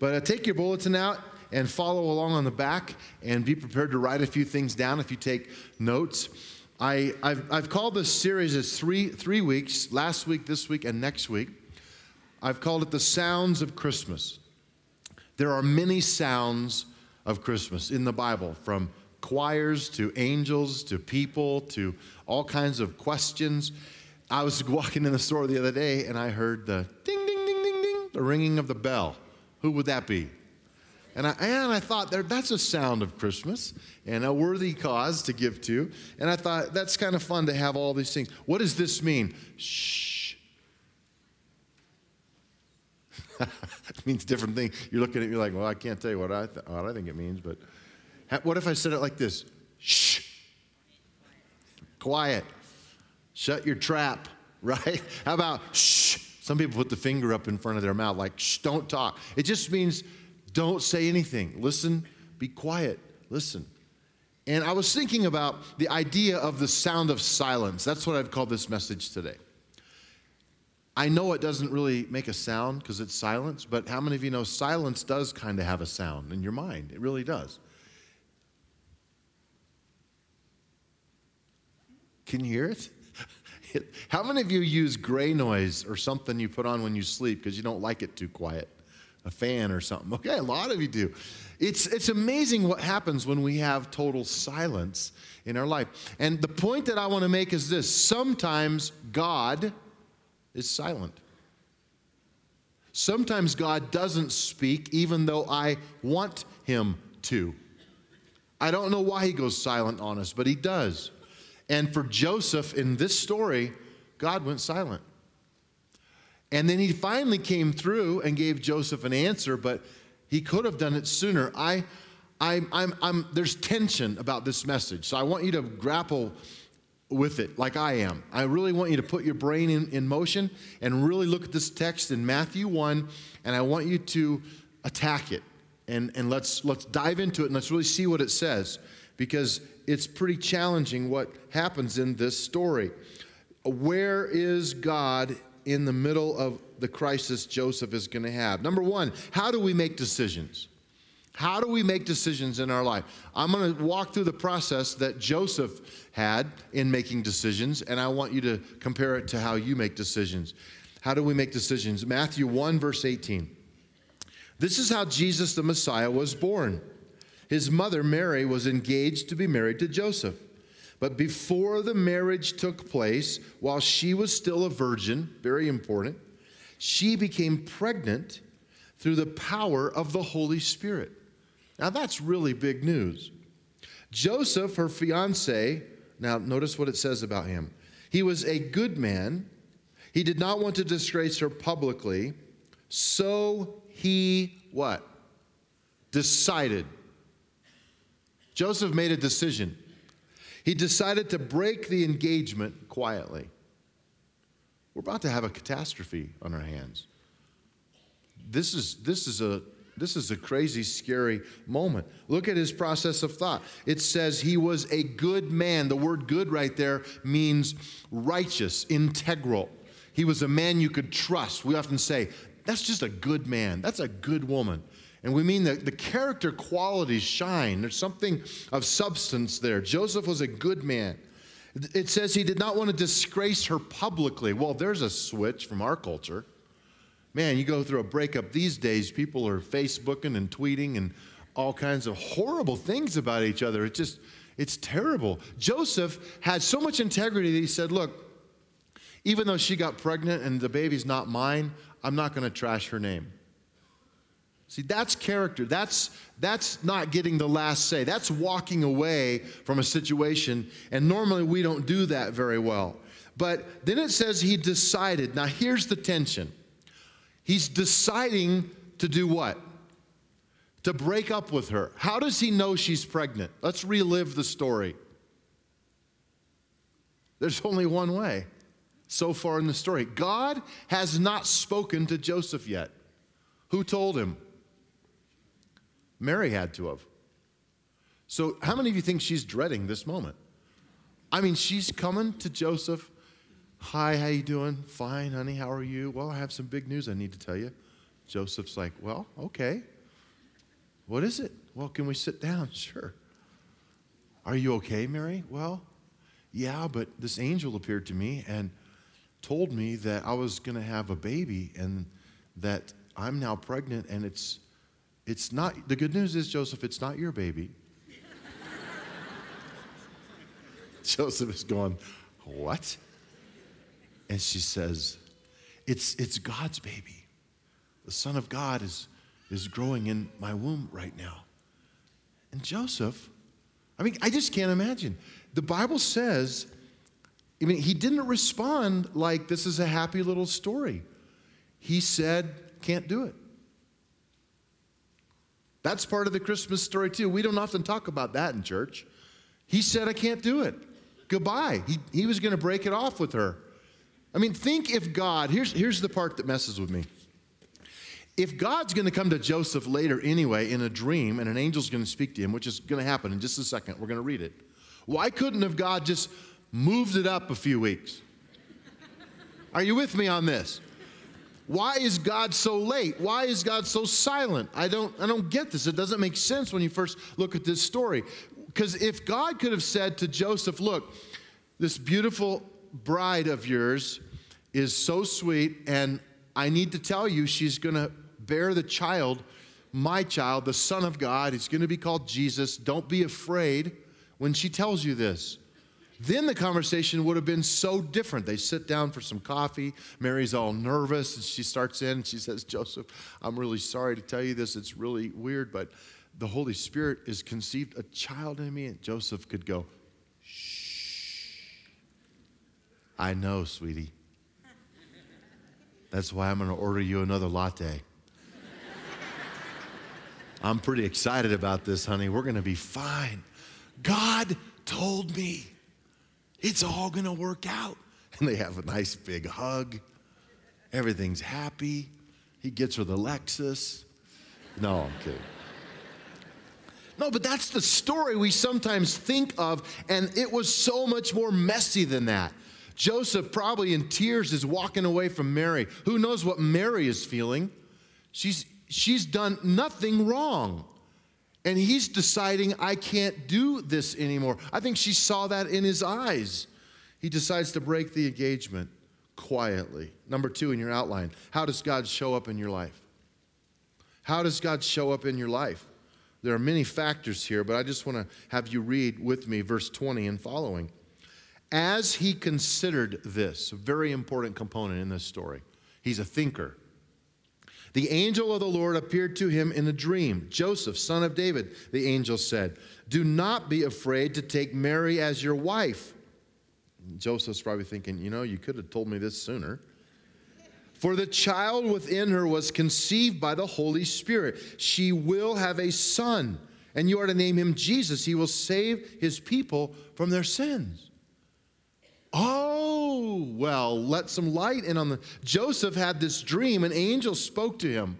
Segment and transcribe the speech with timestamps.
[0.00, 1.20] But uh, take your bulletin out
[1.52, 4.98] and follow along on the back and be prepared to write a few things down
[4.98, 6.30] if you take notes.
[6.80, 11.00] I, have I've called this series as three, three weeks last week, this week, and
[11.00, 11.50] next week.
[12.42, 14.38] I've called it the sounds of Christmas.
[15.36, 16.86] There are many sounds
[17.26, 18.88] of Christmas in the Bible, from
[19.20, 21.94] choirs to angels to people to
[22.26, 23.72] all kinds of questions.
[24.30, 27.44] I was walking in the store the other day and I heard the ding, ding,
[27.44, 29.16] ding, ding, ding, the ringing of the bell.
[29.60, 30.30] Who would that be?
[31.16, 33.74] And I, and I thought that's a sound of Christmas
[34.06, 35.90] and a worthy cause to give to.
[36.18, 38.30] And I thought that's kind of fun to have all these things.
[38.46, 39.34] What does this mean?
[39.56, 40.36] Shh.
[43.40, 43.48] it
[44.06, 44.74] means different things.
[44.90, 46.92] You're looking at me like, well, I can't tell you what I, th- what I
[46.92, 47.58] think it means, but
[48.44, 49.44] what if I said it like this?
[49.78, 50.26] Shh.
[51.98, 52.44] Quiet.
[53.34, 54.28] Shut your trap,
[54.62, 55.02] right?
[55.24, 56.09] How about shh?
[56.50, 59.20] Some people put the finger up in front of their mouth, like shh, don't talk.
[59.36, 60.02] It just means
[60.52, 61.54] don't say anything.
[61.62, 62.04] Listen,
[62.40, 62.98] be quiet,
[63.30, 63.64] listen.
[64.48, 67.84] And I was thinking about the idea of the sound of silence.
[67.84, 69.36] That's what I've called this message today.
[70.96, 74.24] I know it doesn't really make a sound because it's silence, but how many of
[74.24, 76.90] you know silence does kind of have a sound in your mind?
[76.92, 77.60] It really does.
[82.26, 82.90] Can you hear it?
[84.08, 87.42] How many of you use gray noise or something you put on when you sleep
[87.42, 88.68] because you don't like it too quiet?
[89.26, 90.12] A fan or something.
[90.14, 91.12] Okay, a lot of you do.
[91.58, 95.12] It's, it's amazing what happens when we have total silence
[95.44, 96.14] in our life.
[96.18, 99.72] And the point that I want to make is this sometimes God
[100.54, 101.12] is silent.
[102.92, 107.54] Sometimes God doesn't speak even though I want him to.
[108.60, 111.10] I don't know why he goes silent on us, but he does.
[111.70, 113.72] And for Joseph in this story,
[114.18, 115.00] God went silent.
[116.52, 119.82] And then he finally came through and gave Joseph an answer, but
[120.26, 121.52] he could have done it sooner.
[121.54, 121.84] I,
[122.40, 126.32] I, I'm, I'm, there's tension about this message, so I want you to grapple
[127.08, 128.24] with it like I am.
[128.32, 130.50] I really want you to put your brain in, in motion
[130.80, 133.08] and really look at this text in Matthew 1,
[133.44, 134.42] and I want you to
[134.82, 135.44] attack it.
[135.86, 138.80] And, and let's, let's dive into it and let's really see what it says
[139.20, 142.90] because it's pretty challenging what happens in this story.
[143.64, 145.36] Where is God
[145.66, 148.62] in the middle of the crisis Joseph is going to have?
[148.62, 150.68] Number one, how do we make decisions?
[151.34, 153.04] How do we make decisions in our life?
[153.34, 158.08] I'm going to walk through the process that Joseph had in making decisions, and I
[158.08, 160.54] want you to compare it to how you make decisions.
[161.02, 162.06] How do we make decisions?
[162.06, 163.54] Matthew 1, verse 18.
[164.58, 166.80] This is how Jesus the Messiah was born.
[167.50, 170.36] His mother, Mary, was engaged to be married to Joseph.
[171.00, 176.16] But before the marriage took place, while she was still a virgin, very important,
[176.78, 178.40] she became pregnant
[179.00, 181.10] through the power of the Holy Spirit.
[181.80, 183.32] Now, that's really big news.
[184.12, 185.82] Joseph, her fiance,
[186.20, 187.74] now notice what it says about him.
[188.10, 189.50] He was a good man.
[190.12, 192.32] He did not want to disgrace her publicly.
[192.90, 195.04] So he what?
[196.12, 196.86] Decided
[198.60, 199.74] Joseph made a decision.
[200.64, 203.48] He decided to break the engagement quietly.
[204.92, 207.06] We're about to have a catastrophe on our hands.
[208.50, 209.62] This is, this is, a,
[209.96, 212.06] this is a crazy, scary moment.
[212.28, 213.62] Look at his process of thought.
[213.86, 215.88] It says he was a good man.
[215.88, 217.74] The word good right there means
[218.12, 219.70] righteous, integral.
[220.12, 221.64] He was a man you could trust.
[221.64, 222.28] We often say,
[222.66, 223.80] that's just a good man.
[223.80, 224.82] That's a good woman.
[225.22, 227.82] And we mean that the character qualities shine.
[227.82, 228.42] There's something
[228.72, 229.80] of substance there.
[229.80, 231.18] Joseph was a good man.
[231.94, 234.52] It says he did not want to disgrace her publicly.
[234.52, 236.46] Well, there's a switch from our culture.
[237.34, 241.14] Man, you go through a breakup these days, people are Facebooking and tweeting and
[241.54, 243.84] all kinds of horrible things about each other.
[243.84, 244.18] It's just,
[244.56, 245.38] it's terrible.
[245.58, 248.26] Joseph had so much integrity that he said, Look,
[249.24, 252.88] even though she got pregnant and the baby's not mine, I'm not going to trash
[252.88, 253.30] her name.
[254.70, 255.64] See, that's character.
[255.64, 258.04] That's, that's not getting the last say.
[258.04, 260.70] That's walking away from a situation.
[260.92, 262.96] And normally we don't do that very well.
[263.36, 265.34] But then it says he decided.
[265.34, 266.52] Now here's the tension.
[267.42, 269.58] He's deciding to do what?
[270.84, 271.90] To break up with her.
[271.96, 273.50] How does he know she's pregnant?
[273.62, 274.94] Let's relive the story.
[277.40, 278.46] There's only one way
[279.08, 280.04] so far in the story.
[280.04, 282.92] God has not spoken to Joseph yet.
[283.70, 284.36] Who told him?
[286.20, 287.04] Mary had to have.
[288.26, 290.36] So, how many of you think she's dreading this moment?
[291.32, 293.10] I mean, she's coming to Joseph.
[293.78, 294.76] Hi, how you doing?
[294.86, 295.54] Fine, honey.
[295.56, 296.10] How are you?
[296.10, 297.72] Well, I have some big news I need to tell you.
[298.26, 299.82] Joseph's like, Well, okay.
[301.06, 301.50] What is it?
[301.74, 302.68] Well, can we sit down?
[302.72, 303.14] Sure.
[304.46, 305.44] Are you okay, Mary?
[305.50, 305.82] Well,
[306.52, 308.70] yeah, but this angel appeared to me and
[309.42, 312.06] told me that I was going to have a baby and
[312.56, 314.60] that I'm now pregnant and it's
[315.26, 317.70] it's not the good news is Joseph it's not your baby.
[321.02, 321.96] Joseph is going,
[322.44, 322.96] "What?"
[324.28, 325.18] And she says,
[325.86, 327.26] "It's it's God's baby.
[328.04, 329.08] The son of God is
[329.50, 331.44] is growing in my womb right now."
[332.52, 333.28] And Joseph,
[333.98, 335.16] I mean, I just can't imagine.
[335.54, 336.66] The Bible says
[337.62, 341.02] I mean, he didn't respond like this is a happy little story.
[341.78, 343.34] He said, can't do it.
[345.82, 347.28] That's part of the Christmas story, too.
[347.28, 349.06] We don't often talk about that in church.
[349.66, 350.74] He said, I can't do it.
[351.28, 351.82] Goodbye.
[351.86, 353.56] He, he was going to break it off with her.
[354.34, 357.04] I mean, think if God, here's, here's the part that messes with me.
[358.36, 361.90] If God's going to come to Joseph later anyway in a dream and an angel's
[361.90, 364.06] going to speak to him, which is going to happen in just a second, we're
[364.06, 364.52] going to read it.
[365.06, 366.30] Why couldn't have God just
[366.72, 368.22] moved it up a few weeks?
[369.74, 370.80] Are you with me on this?
[371.70, 373.20] Why is God so late?
[373.20, 374.68] Why is God so silent?
[374.74, 375.86] I don't, I don't get this.
[375.86, 378.24] It doesn't make sense when you first look at this story.
[378.66, 381.14] Because if God could have said to Joseph, Look,
[381.78, 382.68] this beautiful
[383.04, 384.18] bride of yours
[384.72, 386.18] is so sweet, and
[386.56, 389.44] I need to tell you, she's going to bear the child,
[389.92, 391.52] my child, the Son of God.
[391.52, 392.76] He's going to be called Jesus.
[392.78, 393.92] Don't be afraid
[394.38, 395.58] when she tells you this
[396.20, 398.44] then the conversation would have been so different.
[398.44, 399.94] They sit down for some coffee.
[400.18, 403.06] Mary's all nervous and she starts in and she says, Joseph,
[403.40, 404.76] I'm really sorry to tell you this.
[404.76, 405.90] It's really weird, but
[406.38, 408.86] the Holy Spirit is conceived a child in me.
[408.86, 409.86] And Joseph could go,
[410.42, 411.56] Shh.
[413.18, 414.12] I know, sweetie.
[416.10, 418.02] That's why I'm going to order you another latte.
[420.62, 422.28] I'm pretty excited about this, honey.
[422.28, 423.42] We're going to be fine.
[424.02, 425.66] God told me.
[426.60, 427.96] It's all going to work out.
[428.38, 429.98] And they have a nice big hug.
[430.92, 432.08] Everything's happy.
[432.60, 434.04] He gets her the Lexus.
[434.80, 435.40] No, I'm kidding.
[437.18, 441.52] No, but that's the story we sometimes think of, and it was so much more
[441.52, 442.52] messy than that.
[442.94, 445.86] Joseph, probably in tears, is walking away from Mary.
[446.06, 447.70] Who knows what Mary is feeling?
[448.32, 450.84] She's, she's done nothing wrong.
[451.64, 454.56] And he's deciding, I can't do this anymore.
[454.72, 456.66] I think she saw that in his eyes.
[457.18, 458.88] He decides to break the engagement
[459.36, 460.12] quietly.
[460.28, 463.00] Number two in your outline how does God show up in your life?
[464.22, 465.86] How does God show up in your life?
[466.42, 469.60] There are many factors here, but I just want to have you read with me
[469.60, 470.90] verse 20 and following.
[471.72, 475.62] As he considered this, a very important component in this story,
[476.02, 476.76] he's a thinker.
[477.92, 480.46] The angel of the Lord appeared to him in a dream.
[480.48, 482.76] Joseph, son of David, the angel said,
[483.08, 486.14] Do not be afraid to take Mary as your wife.
[487.18, 489.80] Joseph's probably thinking, You know, you could have told me this sooner.
[490.94, 494.60] For the child within her was conceived by the Holy Spirit.
[494.76, 496.58] She will have a son,
[496.94, 498.24] and you are to name him Jesus.
[498.24, 501.09] He will save his people from their sins.
[502.32, 505.20] Oh, well, let some light in on the.
[505.44, 508.18] Joseph had this dream, an angel spoke to him.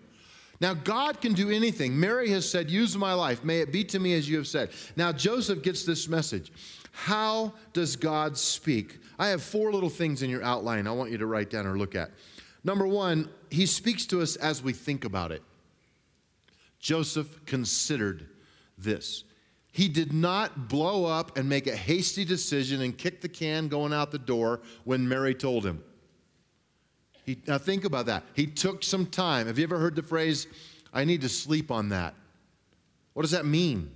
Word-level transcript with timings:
Now, 0.60 0.74
God 0.74 1.20
can 1.20 1.32
do 1.32 1.50
anything. 1.50 1.98
Mary 1.98 2.28
has 2.30 2.48
said, 2.48 2.70
Use 2.70 2.96
my 2.96 3.14
life. 3.14 3.44
May 3.44 3.60
it 3.60 3.72
be 3.72 3.82
to 3.84 3.98
me 3.98 4.14
as 4.14 4.28
you 4.28 4.36
have 4.36 4.46
said. 4.46 4.70
Now, 4.96 5.10
Joseph 5.12 5.62
gets 5.62 5.84
this 5.84 6.08
message. 6.08 6.52
How 6.92 7.52
does 7.72 7.96
God 7.96 8.36
speak? 8.36 8.98
I 9.18 9.28
have 9.28 9.42
four 9.42 9.72
little 9.72 9.88
things 9.88 10.22
in 10.22 10.28
your 10.28 10.42
outline 10.42 10.86
I 10.86 10.92
want 10.92 11.10
you 11.10 11.18
to 11.18 11.26
write 11.26 11.50
down 11.50 11.66
or 11.66 11.78
look 11.78 11.94
at. 11.94 12.10
Number 12.62 12.86
one, 12.86 13.30
he 13.50 13.64
speaks 13.64 14.04
to 14.06 14.20
us 14.20 14.36
as 14.36 14.62
we 14.62 14.72
think 14.72 15.04
about 15.04 15.32
it. 15.32 15.42
Joseph 16.78 17.44
considered 17.46 18.26
this. 18.76 19.24
He 19.72 19.88
did 19.88 20.12
not 20.12 20.68
blow 20.68 21.04
up 21.04 21.36
and 21.36 21.48
make 21.48 21.66
a 21.66 21.76
hasty 21.76 22.24
decision 22.24 22.82
and 22.82 22.96
kick 22.96 23.20
the 23.20 23.28
can 23.28 23.68
going 23.68 23.92
out 23.92 24.10
the 24.10 24.18
door 24.18 24.60
when 24.84 25.08
Mary 25.08 25.34
told 25.34 25.64
him. 25.64 25.82
He, 27.24 27.38
now, 27.46 27.58
think 27.58 27.84
about 27.84 28.06
that. 28.06 28.24
He 28.34 28.46
took 28.46 28.82
some 28.82 29.06
time. 29.06 29.46
Have 29.46 29.58
you 29.58 29.64
ever 29.64 29.78
heard 29.78 29.94
the 29.94 30.02
phrase, 30.02 30.48
I 30.92 31.04
need 31.04 31.20
to 31.20 31.28
sleep 31.28 31.70
on 31.70 31.90
that? 31.90 32.14
What 33.12 33.22
does 33.22 33.30
that 33.30 33.44
mean? 33.44 33.90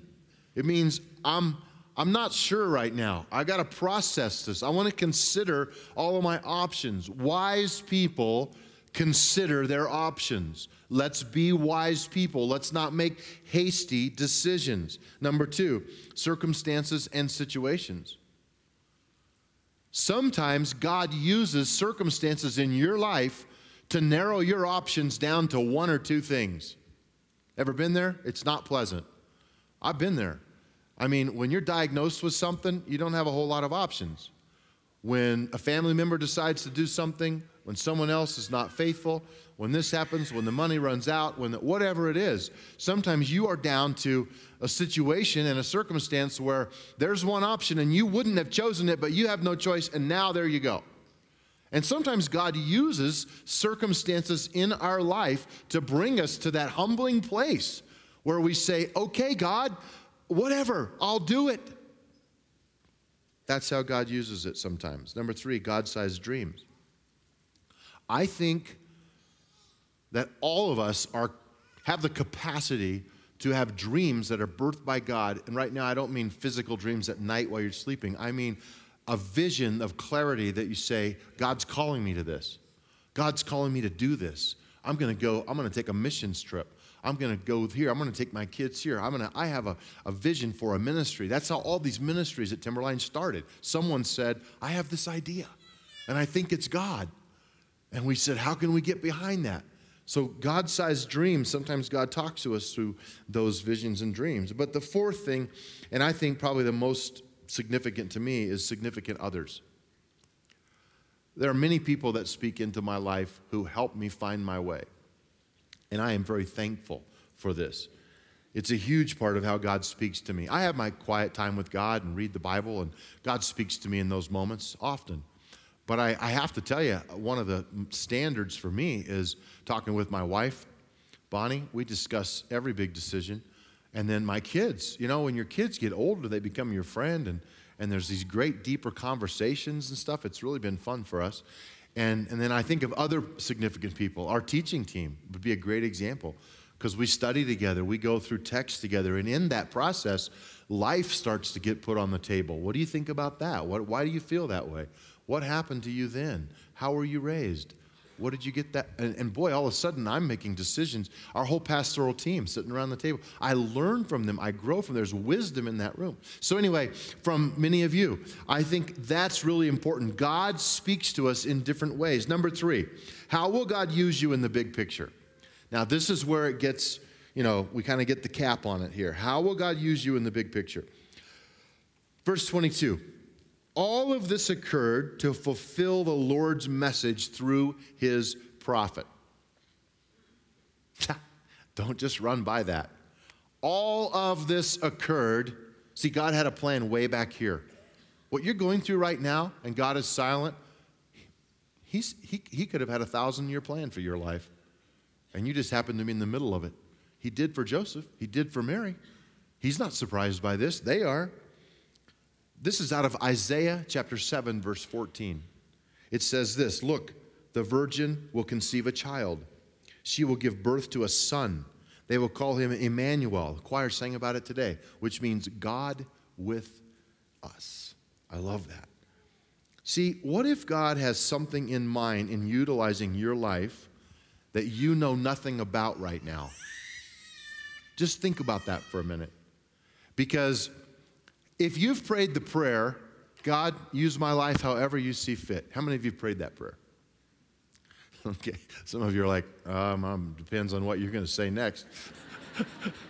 It 0.55 0.65
means 0.65 1.01
I'm, 1.25 1.57
I'm 1.97 2.13
not 2.13 2.33
sure 2.33 2.69
right 2.69 2.95
now. 2.95 3.27
I 3.33 3.43
got 3.43 3.57
to 3.57 3.65
process 3.65 4.45
this. 4.45 4.63
I 4.63 4.69
want 4.69 4.89
to 4.89 4.95
consider 4.95 5.73
all 5.97 6.17
of 6.17 6.23
my 6.23 6.39
options. 6.45 7.11
Wise 7.11 7.81
people 7.81 8.55
consider 8.95 9.67
their 9.67 9.91
options. 9.91 10.69
Let's 10.89 11.23
be 11.23 11.53
wise 11.53 12.07
people. 12.07 12.49
Let's 12.49 12.73
not 12.73 12.95
make 12.95 13.19
hasty 13.45 14.09
decisions. 14.09 14.99
Number 15.21 15.47
two, 15.47 15.85
circumstances 16.15 17.09
and 17.13 17.31
situations. 17.31 18.17
Sometimes 19.91 20.73
God 20.73 21.13
uses 21.13 21.69
circumstances 21.69 22.59
in 22.59 22.73
your 22.73 22.99
life 22.99 23.47
to 23.91 24.01
narrow 24.01 24.41
your 24.41 24.67
options 24.67 25.19
down 25.19 25.49
to 25.49 25.61
one 25.61 25.91
or 25.91 25.99
two 25.99 26.21
things. 26.21 26.77
Ever 27.59 27.73
been 27.73 27.93
there? 27.93 28.17
It's 28.25 28.45
not 28.45 28.65
pleasant. 28.65 29.05
I've 29.83 29.99
been 29.99 30.17
there. 30.17 30.41
I 30.97 31.07
mean, 31.09 31.35
when 31.35 31.51
you're 31.51 31.61
diagnosed 31.61 32.23
with 32.23 32.35
something, 32.35 32.83
you 32.87 32.99
don't 32.99 33.13
have 33.13 33.27
a 33.27 33.31
whole 33.31 33.47
lot 33.47 33.65
of 33.65 33.73
options. 33.73 34.31
When 35.03 35.49
a 35.53 35.59
family 35.59 35.93
member 35.93 36.17
decides 36.17 36.63
to 36.63 36.71
do 36.71 36.87
something, 36.87 37.43
when 37.65 37.75
someone 37.75 38.11
else 38.11 38.39
is 38.39 38.51
not 38.51 38.73
faithful, 38.73 39.23
when 39.57 39.73
this 39.73 39.91
happens, 39.91 40.33
when 40.33 40.45
the 40.45 40.53
money 40.53 40.79
runs 40.79 41.09
out, 41.09 41.39
when 41.39 41.53
the, 41.53 41.59
whatever 41.59 42.11
it 42.11 42.17
is, 42.17 42.51
sometimes 42.77 43.33
you 43.33 43.47
are 43.47 43.57
down 43.57 43.95
to 43.95 44.29
a 44.61 44.69
situation 44.69 45.47
and 45.47 45.59
a 45.59 45.65
circumstance 45.65 46.41
where 46.41 46.69
there's 46.99 47.25
one 47.25 47.43
option 47.43 47.79
and 47.79 47.95
you 47.95 48.05
wouldn't 48.05 48.37
have 48.37 48.51
chosen 48.51 48.89
it, 48.89 49.01
but 49.01 49.13
you 49.13 49.27
have 49.29 49.43
no 49.43 49.55
choice, 49.55 49.89
and 49.89 50.09
now 50.09 50.33
there 50.33 50.47
you 50.47 50.61
go. 50.61 50.83
And 51.73 51.85
sometimes 51.85 52.29
God 52.29 52.57
uses 52.57 53.27
circumstances 53.45 54.49
in 54.53 54.73
our 54.75 55.01
life 55.01 55.65
to 55.71 55.81
bring 55.81 56.21
us 56.21 56.37
to 56.39 56.51
that 56.53 56.71
humbling 56.71 57.21
place 57.21 57.83
where 58.23 58.41
we 58.41 58.55
say, 58.55 58.91
okay, 58.95 59.35
God, 59.35 59.77
whatever, 60.29 60.93
I'll 61.01 61.19
do 61.19 61.49
it. 61.49 61.61
That's 63.47 63.69
how 63.69 63.83
God 63.83 64.09
uses 64.09 64.47
it 64.47 64.57
sometimes. 64.57 65.17
Number 65.17 65.33
three, 65.33 65.59
God 65.59 65.89
sized 65.89 66.23
dreams. 66.23 66.65
I 68.15 68.27
think 68.27 68.79
that 70.13 70.29
all 70.41 70.71
of 70.71 70.79
us 70.79 71.09
are, 71.13 71.33
have 71.83 72.01
the 72.01 72.09
capacity 72.09 73.03
to 73.41 73.51
have 73.51 73.75
dreams 73.75 74.29
that 74.29 74.41
are 74.41 74.47
birthed 74.47 74.85
by 74.85 75.01
God. 75.01 75.41
And 75.49 75.57
right 75.57 75.73
now, 75.73 75.85
I 75.85 75.95
don't 75.95 76.13
mean 76.13 76.31
physical 76.31 76.77
dreams 76.77 77.09
at 77.09 77.21
night 77.21 77.51
while 77.51 77.61
you're 77.61 77.73
sleeping, 77.73 78.17
I 78.17 78.31
mean 78.31 78.57
a 79.09 79.17
vision 79.17 79.83
of 79.83 79.97
clarity 79.97 80.53
that 80.53 80.69
you 80.69 80.77
say, 80.77 81.17
God's 81.39 81.65
calling 81.65 82.05
me 82.05 82.15
to 82.15 82.23
this. 82.23 82.59
God's 83.15 83.43
calling 83.43 83.73
me 83.73 83.81
to 83.81 83.91
do 83.91 84.15
this. 84.15 84.55
I'm 84.85 84.95
going 84.95 85.15
to 85.15 85.21
go, 85.21 85.45
I'm 85.49 85.57
going 85.57 85.69
to 85.69 85.75
take 85.75 85.89
a 85.89 85.93
missions 85.93 86.41
trip. 86.41 86.69
I'm 87.03 87.17
going 87.17 87.37
to 87.37 87.45
go 87.45 87.67
here. 87.67 87.91
I'm 87.91 87.99
going 87.99 88.11
to 88.11 88.17
take 88.17 88.33
my 88.33 88.47
kids 88.47 88.81
here. 88.81 89.01
I'm 89.01 89.11
going 89.11 89.29
to, 89.29 89.37
I 89.37 89.47
have 89.47 89.67
a, 89.67 89.77
a 90.07 90.13
vision 90.13 90.53
for 90.53 90.77
a 90.77 90.79
ministry. 90.79 91.27
That's 91.27 91.49
how 91.49 91.59
all 91.59 91.81
these 91.81 92.01
ministries 92.01 92.53
at 92.53 92.63
Timberline 92.63 93.01
started. 93.01 93.43
Someone 93.61 94.05
said, 94.05 94.41
I 94.63 94.69
have 94.69 94.89
this 94.89 95.09
idea, 95.09 95.49
and 96.07 96.17
I 96.17 96.25
think 96.25 96.53
it's 96.53 96.69
God. 96.69 97.09
And 97.95 98.05
we 98.05 98.17
said, 98.17 98.37
How 98.37 98.55
can 98.55 98.75
we 98.75 98.81
get 98.81 99.01
behind 99.01 99.47
that? 99.47 99.65
So, 100.07 100.27
God 100.27 100.69
sized 100.69 101.09
dreams, 101.09 101.49
sometimes 101.49 101.89
God 101.89 102.11
talks 102.11 102.43
to 102.43 102.55
us 102.55 102.75
through 102.75 102.97
those 103.29 103.61
visions 103.61 104.03
and 104.03 104.15
dreams. 104.15 104.53
But 104.53 104.75
the 104.75 104.81
fourth 104.81 105.25
thing, 105.25 105.49
and 105.93 106.03
I 106.03 106.13
think 106.13 106.39
probably 106.39 106.65
the 106.65 106.73
most 106.73 107.23
significant 107.47 108.11
to 108.13 108.21
me, 108.21 108.43
is 108.43 108.67
significant 108.67 109.21
others. 109.21 109.63
There 111.37 111.49
are 111.49 111.55
many 111.55 111.79
people 111.79 112.13
that 112.13 112.29
speak 112.29 112.61
into 112.61 112.83
my 112.83 112.97
life 112.97 113.41
who 113.51 113.65
help 113.65 113.97
me 113.97 114.09
find 114.09 114.45
my 114.45 114.59
way. 114.59 114.83
And 115.91 116.03
I 116.03 116.13
am 116.13 116.23
very 116.23 116.45
thankful 116.45 117.03
for 117.37 117.55
this. 117.55 117.89
It's 118.53 118.71
a 118.71 118.77
huge 118.77 119.19
part 119.19 119.37
of 119.37 119.45
how 119.45 119.57
God 119.59 119.85
speaks 119.85 120.21
to 120.23 120.33
me. 120.33 120.49
I 120.49 120.63
have 120.63 120.77
my 120.77 120.91
quiet 120.91 121.35
time 121.35 121.57
with 121.57 121.71
God 121.71 122.05
and 122.05 122.15
read 122.15 122.33
the 122.33 122.39
Bible, 122.39 122.83
and 122.83 122.93
God 123.23 123.43
speaks 123.43 123.77
to 123.79 123.89
me 123.89 123.99
in 123.99 124.09
those 124.09 124.31
moments 124.31 124.77
often. 124.81 125.25
But 125.87 126.01
I, 126.01 126.17
I 126.21 126.31
have 126.31 126.53
to 126.55 126.61
tell 126.61 126.83
you, 126.83 126.97
one 127.13 127.39
of 127.39 127.47
the 127.47 127.65
standards 127.91 128.57
for 128.57 128.71
me 128.71 129.05
is 129.07 129.37
talking 129.67 129.95
with 129.95 130.11
my 130.11 130.23
wife, 130.23 130.67
Bonnie. 131.31 131.65
We 131.73 131.85
discuss 131.85 132.45
every 132.51 132.73
big 132.73 132.95
decision. 132.95 133.43
And 133.93 134.09
then 134.09 134.25
my 134.25 134.41
kids, 134.41 134.97
you 134.99 135.09
know, 135.09 135.23
when 135.23 135.35
your 135.35 135.45
kids 135.45 135.79
get 135.79 135.93
older, 135.93 136.27
they 136.27 136.41
become 136.41 136.73
your 136.73 136.83
friend, 136.83 137.29
and, 137.29 137.41
and 137.79 137.93
there's 137.93 138.09
these 138.09 138.25
great, 138.25 138.65
deeper 138.65 138.91
conversations 138.91 139.91
and 139.91 139.99
stuff. 139.99 140.25
It's 140.25 140.43
really 140.43 140.59
been 140.59 140.77
fun 140.77 141.05
for 141.05 141.23
us. 141.23 141.43
And, 141.97 142.27
and 142.31 142.41
then 142.41 142.51
I 142.51 142.63
think 142.63 142.83
of 142.83 142.93
other 142.95 143.23
significant 143.37 143.95
people. 143.95 144.27
Our 144.27 144.41
teaching 144.41 144.85
team 144.85 145.17
would 145.33 145.43
be 145.43 145.53
a 145.53 145.57
great 145.57 145.85
example 145.85 146.35
because 146.77 146.97
we 146.97 147.07
study 147.07 147.45
together, 147.45 147.85
we 147.85 147.99
go 147.99 148.19
through 148.19 148.39
text 148.39 148.81
together, 148.81 149.19
and 149.19 149.29
in 149.29 149.49
that 149.51 149.71
process, 149.71 150.29
life 150.69 151.13
starts 151.13 151.53
to 151.53 151.61
get 151.61 151.83
put 151.83 151.97
on 151.97 152.11
the 152.11 152.19
table. 152.19 152.59
What 152.59 152.75
do 152.75 152.81
you 152.81 152.87
think 152.87 153.09
about 153.09 153.39
that? 153.39 153.65
What, 153.65 153.87
why 153.87 154.05
do 154.05 154.11
you 154.11 154.21
feel 154.21 154.49
that 154.49 154.69
way? 154.69 154.87
What 155.27 155.43
happened 155.43 155.83
to 155.85 155.91
you 155.91 156.09
then? 156.09 156.49
How 156.75 156.93
were 156.93 157.05
you 157.05 157.21
raised? 157.21 157.75
What 158.19 158.31
did 158.31 158.45
you 158.45 158.53
get 158.53 158.73
that? 158.75 158.89
And, 158.99 159.17
and, 159.17 159.33
boy, 159.33 159.53
all 159.53 159.67
of 159.67 159.73
a 159.73 159.77
sudden 159.77 160.07
I'm 160.07 160.27
making 160.27 160.55
decisions. 160.55 161.11
Our 161.35 161.45
whole 161.45 161.59
pastoral 161.59 162.15
team 162.15 162.47
sitting 162.47 162.71
around 162.71 162.91
the 162.91 162.97
table. 162.97 163.19
I 163.41 163.55
learn 163.55 164.05
from 164.05 164.25
them. 164.25 164.39
I 164.39 164.53
grow 164.53 164.83
from 164.83 164.95
them. 164.95 165.01
There's 165.01 165.15
wisdom 165.15 165.67
in 165.67 165.79
that 165.79 165.99
room. 165.99 166.17
So, 166.39 166.57
anyway, 166.57 166.89
from 167.23 167.53
many 167.57 167.83
of 167.83 167.93
you, 167.93 168.21
I 168.49 168.63
think 168.63 168.95
that's 169.07 169.45
really 169.45 169.67
important. 169.67 170.17
God 170.17 170.61
speaks 170.61 171.13
to 171.15 171.29
us 171.29 171.45
in 171.45 171.63
different 171.63 171.97
ways. 171.97 172.29
Number 172.29 172.51
three, 172.51 172.87
how 173.29 173.49
will 173.49 173.67
God 173.67 173.91
use 173.91 174.23
you 174.23 174.33
in 174.33 174.41
the 174.41 174.49
big 174.49 174.77
picture? 174.77 175.11
Now, 175.73 175.85
this 175.85 176.09
is 176.09 176.25
where 176.25 176.49
it 176.49 176.61
gets, 176.61 177.01
you 177.35 177.43
know, 177.43 177.67
we 177.73 177.83
kind 177.83 178.01
of 178.01 178.07
get 178.07 178.23
the 178.23 178.29
cap 178.29 178.65
on 178.65 178.81
it 178.81 178.93
here. 178.93 179.13
How 179.13 179.41
will 179.41 179.57
God 179.57 179.79
use 179.79 180.05
you 180.05 180.17
in 180.17 180.23
the 180.23 180.31
big 180.31 180.53
picture? 180.53 180.85
Verse 182.25 182.47
22. 182.47 183.01
All 183.75 184.13
of 184.13 184.29
this 184.29 184.51
occurred 184.51 185.19
to 185.21 185.35
fulfill 185.35 186.05
the 186.05 186.13
Lord's 186.13 186.69
message 186.69 187.31
through 187.33 187.77
his 187.97 188.37
prophet. 188.61 189.07
Don't 191.75 191.99
just 191.99 192.21
run 192.21 192.43
by 192.43 192.63
that. 192.65 192.91
All 193.61 194.15
of 194.15 194.47
this 194.47 194.79
occurred. 194.83 195.57
See, 195.95 196.11
God 196.11 196.35
had 196.35 196.47
a 196.47 196.51
plan 196.51 196.89
way 196.89 197.07
back 197.07 197.33
here. 197.33 197.65
What 198.31 198.45
you're 198.45 198.55
going 198.55 198.81
through 198.81 198.99
right 198.99 199.21
now, 199.21 199.53
and 199.65 199.75
God 199.75 199.97
is 199.97 200.07
silent, 200.07 200.55
he's, 201.83 202.15
he, 202.23 202.43
he 202.51 202.67
could 202.67 202.81
have 202.81 202.91
had 202.91 203.01
a 203.01 203.07
thousand 203.07 203.49
year 203.49 203.61
plan 203.61 203.91
for 203.91 204.01
your 204.01 204.19
life, 204.19 204.51
and 205.35 205.47
you 205.47 205.55
just 205.55 205.71
happened 205.71 205.99
to 205.99 206.05
be 206.05 206.13
in 206.13 206.19
the 206.19 206.27
middle 206.27 206.55
of 206.55 206.65
it. 206.65 206.73
He 207.19 207.31
did 207.31 207.55
for 207.55 207.65
Joseph, 207.65 208.05
he 208.19 208.27
did 208.27 208.53
for 208.53 208.63
Mary. 208.63 208.95
He's 209.59 209.79
not 209.79 209.95
surprised 209.95 210.43
by 210.43 210.57
this. 210.57 210.81
They 210.81 211.03
are. 211.03 211.31
This 212.65 212.81
is 212.81 212.95
out 212.95 213.05
of 213.05 213.15
Isaiah 213.23 213.85
chapter 213.89 214.17
7, 214.17 214.59
verse 214.59 214.83
14. 214.83 215.43
It 216.11 216.23
says 216.23 216.57
this 216.57 216.83
Look, 216.83 217.13
the 217.53 217.63
virgin 217.63 218.31
will 218.33 218.43
conceive 218.43 218.87
a 218.87 218.93
child. 218.93 219.45
She 220.03 220.25
will 220.25 220.35
give 220.35 220.63
birth 220.63 220.89
to 220.91 221.05
a 221.05 221.09
son. 221.11 221.67
They 222.07 222.17
will 222.17 222.31
call 222.31 222.57
him 222.57 222.73
Emmanuel. 222.73 223.53
The 223.53 223.61
choir 223.61 223.91
sang 223.91 224.15
about 224.15 224.35
it 224.35 224.47
today, 224.47 224.79
which 225.01 225.21
means 225.21 225.47
God 225.47 226.07
with 226.39 226.81
us. 227.43 227.97
I 228.31 228.39
love 228.39 228.67
that. 228.69 228.89
See, 229.83 230.21
what 230.23 230.47
if 230.47 230.65
God 230.65 230.97
has 230.97 231.21
something 231.21 231.69
in 231.69 231.87
mind 231.87 232.31
in 232.31 232.47
utilizing 232.47 233.15
your 233.15 233.37
life 233.37 233.91
that 234.55 234.69
you 234.69 234.95
know 234.95 235.15
nothing 235.15 235.61
about 235.61 236.01
right 236.01 236.25
now? 236.25 236.49
Just 237.97 238.23
think 238.23 238.41
about 238.41 238.65
that 238.65 238.81
for 238.81 239.01
a 239.01 239.05
minute. 239.05 239.33
Because 240.17 240.71
if 241.59 241.79
you've 241.79 242.07
prayed 242.07 242.35
the 242.35 242.41
prayer, 242.41 242.97
God, 243.43 243.75
use 243.93 244.19
my 244.19 244.33
life 244.33 244.61
however 244.61 244.99
you 244.99 245.13
see 245.13 245.35
fit. 245.35 245.67
How 245.73 245.81
many 245.81 245.97
of 245.97 246.05
you 246.05 246.13
prayed 246.13 246.39
that 246.39 246.57
prayer? 246.57 246.77
Okay, 248.27 248.55
some 248.87 249.03
of 249.03 249.15
you 249.15 249.23
are 249.23 249.27
like, 249.27 249.45
um, 249.67 250.03
um, 250.03 250.35
depends 250.39 250.73
on 250.73 250.87
what 250.87 250.99
you're 250.99 251.11
going 251.11 251.27
to 251.27 251.31
say 251.31 251.51
next. 251.51 251.85